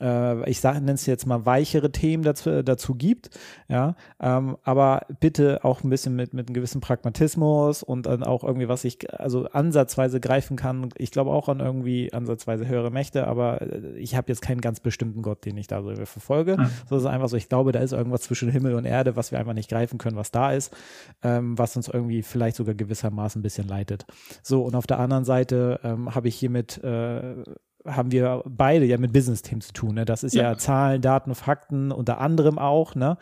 [0.00, 3.30] äh, ich sage, nenne es jetzt mal weichere Themen dazu, dazu gibt,
[3.68, 8.44] ja, ähm, aber bitte auch ein bisschen mit, mit einem gewissen Pragmatismus und dann auch
[8.44, 10.88] irgendwie, was ich also ansatzweise greifen kann.
[10.96, 14.80] Ich glaube auch an irgendwie ansatzweise höhere Mächte, aber äh, ich habe jetzt keinen ganz
[14.80, 16.56] bestimmten Gott, den ich da so verfolge.
[16.58, 16.70] Mhm.
[16.88, 19.38] So ist einfach so, ich glaube, da ist irgendwas zwischen Himmel und Erde, was wir
[19.38, 20.74] einfach nicht greifen können, was da ist,
[21.22, 24.06] ähm, was uns irgendwie vielleicht sogar gewissermaßen ein bisschen leitet.
[24.42, 27.44] So, und auf der anderen Seite ähm, habe ich hiermit äh,
[27.88, 29.94] haben wir beide ja mit Business-Themen zu tun.
[29.94, 30.04] Ne?
[30.04, 30.42] Das ist ja.
[30.42, 30.58] ja.
[30.58, 33.18] Zahlen, Daten, Fakten unter anderem auch, ne?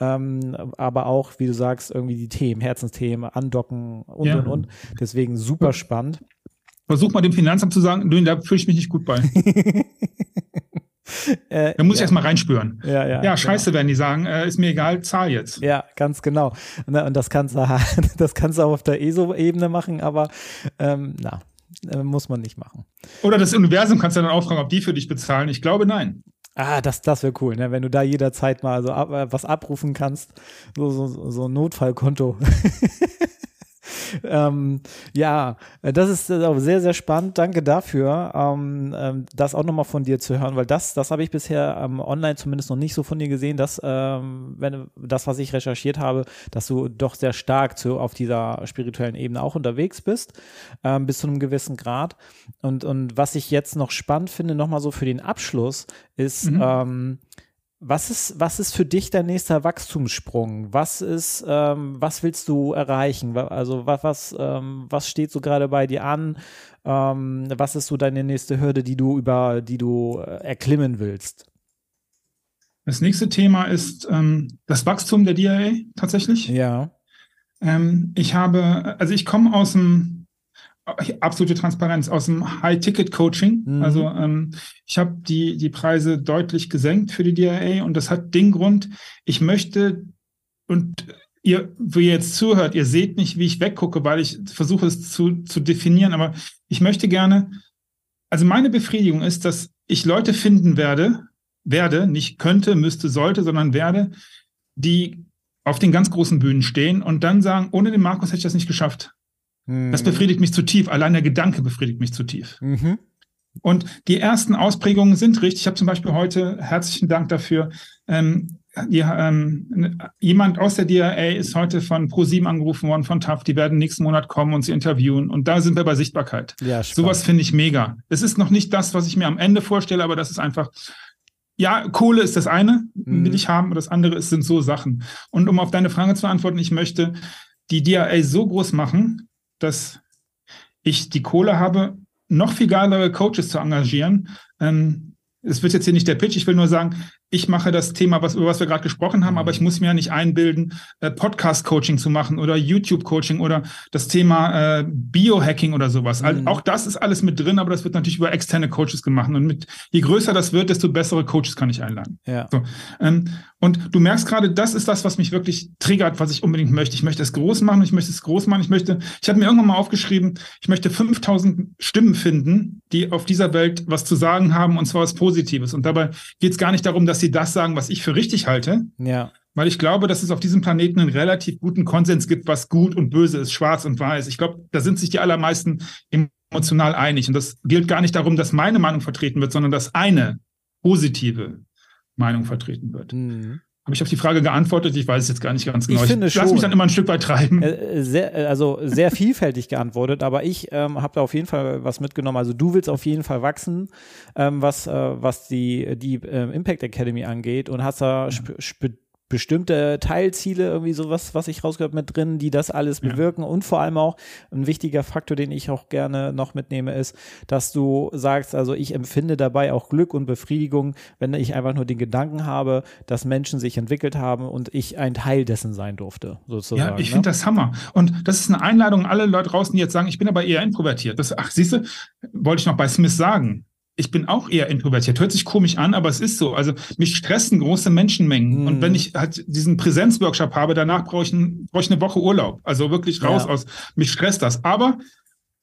[0.00, 4.38] Ähm, aber auch, wie du sagst, irgendwie die Themen, Herzensthemen, Andocken und ja.
[4.38, 4.68] und und.
[5.00, 6.24] Deswegen super spannend.
[6.86, 9.18] Versuch mal dem Finanzamt zu sagen, da fühle ich mich nicht gut bei.
[11.50, 11.98] äh, da muss ja.
[11.98, 12.82] ich erstmal reinspüren.
[12.84, 13.76] Ja, ja, ja scheiße, genau.
[13.76, 15.60] werden die sagen, äh, ist mir egal, zahl jetzt.
[15.60, 16.54] Ja, ganz genau.
[16.86, 17.66] Und, und das kannst du,
[18.16, 20.30] das kannst du auch auf der ESO-Ebene machen, aber
[20.78, 21.40] ähm, na,
[21.90, 22.84] äh, muss man nicht machen.
[23.22, 25.48] Oder das Universum kannst du dann auch fragen, ob die für dich bezahlen.
[25.48, 26.22] Ich glaube, nein.
[26.54, 27.70] Ah, das, das wäre cool, ne?
[27.70, 30.32] wenn du da jederzeit mal so ab, äh, was abrufen kannst.
[30.76, 32.36] So, so, so ein Notfallkonto.
[34.24, 34.80] ähm,
[35.14, 37.38] ja, das ist auch sehr, sehr spannend.
[37.38, 41.22] Danke dafür, ähm, ähm, das auch nochmal von dir zu hören, weil das, das habe
[41.22, 45.26] ich bisher ähm, online zumindest noch nicht so von dir gesehen, dass, ähm, wenn das,
[45.26, 49.54] was ich recherchiert habe, dass du doch sehr stark zu, auf dieser spirituellen Ebene auch
[49.54, 50.32] unterwegs bist,
[50.84, 52.16] ähm, bis zu einem gewissen Grad.
[52.62, 57.18] Und, und was ich jetzt noch spannend finde, nochmal so für den Abschluss, ist, mhm.
[57.80, 60.72] Was ist, was ist für dich dein nächster Wachstumssprung?
[60.72, 63.36] Was ist, ähm, was willst du erreichen?
[63.36, 66.38] Also was, was, ähm, was steht so gerade bei dir an?
[66.84, 71.46] Ähm, was ist so deine nächste Hürde, die du über, die du äh, erklimmen willst?
[72.84, 76.48] Das nächste Thema ist ähm, das Wachstum der DIA tatsächlich.
[76.48, 76.90] Ja.
[77.60, 80.17] Ähm, ich habe, also ich komme aus dem
[81.20, 83.64] absolute Transparenz aus dem High-Ticket-Coaching.
[83.66, 83.82] Mhm.
[83.82, 84.52] Also ähm,
[84.86, 88.88] ich habe die, die Preise deutlich gesenkt für die DIA und das hat den Grund,
[89.24, 90.04] ich möchte
[90.66, 91.06] und
[91.42, 95.10] ihr, wo ihr jetzt zuhört, ihr seht nicht, wie ich weggucke, weil ich versuche es
[95.10, 96.34] zu, zu definieren, aber
[96.68, 97.50] ich möchte gerne,
[98.30, 101.24] also meine Befriedigung ist, dass ich Leute finden werde,
[101.64, 104.10] werde, nicht könnte, müsste, sollte, sondern werde,
[104.74, 105.24] die
[105.64, 108.54] auf den ganz großen Bühnen stehen und dann sagen, ohne den Markus hätte ich das
[108.54, 109.12] nicht geschafft.
[109.68, 110.06] Das mhm.
[110.06, 110.88] befriedigt mich zu tief.
[110.88, 112.56] Allein der Gedanke befriedigt mich zu tief.
[112.60, 112.98] Mhm.
[113.60, 115.60] Und die ersten Ausprägungen sind richtig.
[115.60, 117.70] Ich habe zum Beispiel heute, herzlichen Dank dafür,
[118.06, 123.42] ähm, die, ähm, jemand aus der DRA ist heute von Pro7 angerufen worden, von TAF.
[123.44, 125.28] Die werden nächsten Monat kommen und sie interviewen.
[125.28, 126.54] Und da sind wir bei Sichtbarkeit.
[126.60, 127.96] Ja, Sowas finde ich mega.
[128.08, 130.70] Es ist noch nicht das, was ich mir am Ende vorstelle, aber das ist einfach,
[131.56, 133.24] ja, Kohle ist das eine, mhm.
[133.24, 135.02] will ich haben, und das andere ist, sind so Sachen.
[135.30, 137.14] Und um auf deine Frage zu antworten, ich möchte
[137.70, 139.27] die DRA so groß machen,
[139.58, 140.00] dass
[140.82, 144.28] ich die Kohle habe, noch viel geilere Coaches zu engagieren.
[144.60, 146.96] Ähm, es wird jetzt hier nicht der Pitch, ich will nur sagen,
[147.30, 149.88] ich mache das Thema, was, über was wir gerade gesprochen haben, aber ich muss mir
[149.88, 155.90] ja nicht einbilden, äh, Podcast-Coaching zu machen oder YouTube-Coaching oder das Thema äh, Biohacking oder
[155.90, 156.22] sowas.
[156.22, 156.46] Mhm.
[156.46, 159.28] auch das ist alles mit drin, aber das wird natürlich über externe Coaches gemacht.
[159.28, 162.18] Und mit, je größer das wird, desto bessere Coaches kann ich einladen.
[162.26, 162.48] Ja.
[162.50, 162.62] So,
[163.00, 163.26] ähm,
[163.60, 166.94] und du merkst gerade, das ist das, was mich wirklich triggert, was ich unbedingt möchte.
[166.94, 168.60] Ich möchte es groß machen, ich möchte es groß machen.
[168.60, 173.24] Ich möchte, ich habe mir irgendwann mal aufgeschrieben, ich möchte 5000 Stimmen finden, die auf
[173.24, 175.74] dieser Welt was zu sagen haben und zwar was Positives.
[175.74, 176.10] Und dabei
[176.40, 178.86] geht es gar nicht darum, dass dass sie das sagen, was ich für richtig halte.
[178.96, 179.32] Ja.
[179.54, 182.94] Weil ich glaube, dass es auf diesem Planeten einen relativ guten Konsens gibt, was gut
[182.94, 184.28] und böse ist, schwarz und weiß.
[184.28, 187.26] Ich glaube, da sind sich die allermeisten emotional einig.
[187.26, 190.38] Und das gilt gar nicht darum, dass meine Meinung vertreten wird, sondern dass eine
[190.80, 191.60] positive
[192.14, 193.12] Meinung vertreten wird.
[193.12, 193.62] Mhm.
[193.88, 194.94] Habe ich auf die Frage geantwortet?
[194.96, 196.02] Ich weiß es jetzt gar nicht ganz genau.
[196.02, 197.62] Ich, finde ich lass mich dann immer ein Stück weit treiben.
[197.62, 201.82] Äh, sehr, äh, also sehr vielfältig geantwortet, aber ich ähm, habe da auf jeden Fall
[201.84, 202.36] was mitgenommen.
[202.36, 203.88] Also du willst auf jeden Fall wachsen,
[204.36, 208.88] ähm, was, äh, was die, die äh, Impact Academy angeht und hast da ja
[209.28, 213.42] bestimmte Teilziele, irgendwie sowas, was ich rausgehört mit drin, die das alles bewirken.
[213.42, 213.48] Ja.
[213.48, 214.16] Und vor allem auch
[214.50, 217.14] ein wichtiger Faktor, den ich auch gerne noch mitnehme, ist,
[217.46, 221.84] dass du sagst, also ich empfinde dabei auch Glück und Befriedigung, wenn ich einfach nur
[221.84, 226.38] den Gedanken habe, dass Menschen sich entwickelt haben und ich ein Teil dessen sein durfte,
[226.46, 226.96] sozusagen.
[226.96, 227.14] Ja, ich ne?
[227.14, 227.72] finde das Hammer.
[227.92, 230.44] Und das ist eine Einladung an alle Leute draußen, die jetzt sagen, ich bin aber
[230.44, 231.18] eher introvertiert.
[231.18, 231.84] Das, ach, siehst du,
[232.32, 233.66] wollte ich noch bei Smith sagen
[233.98, 235.18] ich bin auch eher introvertiert.
[235.18, 236.54] Hört sich komisch an, aber es ist so.
[236.54, 238.60] Also mich stressen große Menschenmengen.
[238.60, 238.66] Mhm.
[238.66, 242.20] Und wenn ich halt diesen Präsenzworkshop habe, danach brauche ich, ein, brauche ich eine Woche
[242.20, 242.60] Urlaub.
[242.62, 243.50] Also wirklich raus ja.
[243.50, 243.66] aus.
[243.96, 244.64] Mich stresst das.
[244.64, 244.98] Aber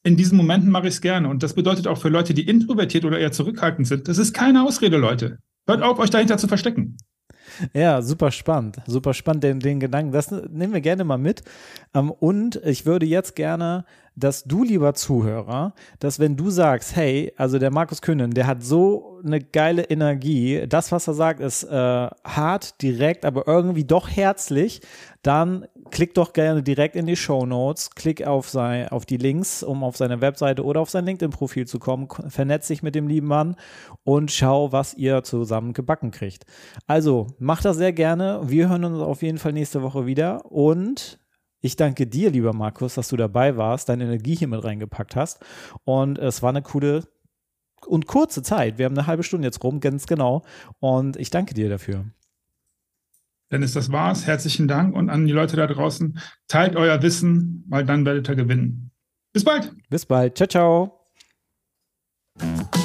[0.04, 1.30] in diesen Momenten mache ich es gerne.
[1.30, 4.63] Und das bedeutet auch für Leute, die introvertiert oder eher zurückhaltend sind, das ist keine
[4.63, 5.39] Ausrede, Leute.
[5.65, 6.98] Hört auf, euch dahinter zu verstecken.
[7.74, 8.78] Ja, super spannend.
[8.86, 10.12] Super spannend, den, den Gedanken.
[10.12, 11.43] Das nehmen wir gerne mal mit.
[11.93, 17.34] Ähm, und ich würde jetzt gerne dass du, lieber Zuhörer, dass wenn du sagst, hey,
[17.36, 21.63] also der Markus Kühnen, der hat so eine geile Energie, das, was er sagt, ist
[21.63, 24.82] äh, hart, direkt, aber irgendwie doch herzlich,
[25.21, 29.63] dann klick doch gerne direkt in die Show Notes, klick auf, sein, auf die Links,
[29.63, 33.28] um auf seine Webseite oder auf sein LinkedIn-Profil zu kommen, vernetz dich mit dem lieben
[33.28, 33.56] Mann
[34.04, 36.45] und schau, was ihr zusammen gebacken kriegt.
[36.88, 38.41] Also, macht das sehr gerne.
[38.43, 41.19] Wir hören uns auf jeden Fall nächste Woche wieder und
[41.65, 45.43] ich danke dir, lieber Markus, dass du dabei warst, deine Energie hier mit reingepackt hast.
[45.84, 47.08] Und es war eine coole
[47.88, 48.78] und kurze Zeit.
[48.78, 50.43] Wir haben eine halbe Stunde jetzt rum, ganz genau.
[50.80, 52.06] Und ich danke dir dafür.
[53.51, 54.28] Dennis, das war's.
[54.28, 56.19] Herzlichen Dank und an die Leute da draußen.
[56.47, 58.91] Teilt euer Wissen, weil dann werdet ihr gewinnen.
[59.34, 59.73] Bis bald.
[59.89, 60.38] Bis bald.
[60.38, 60.47] Ciao,
[62.39, 62.85] ciao.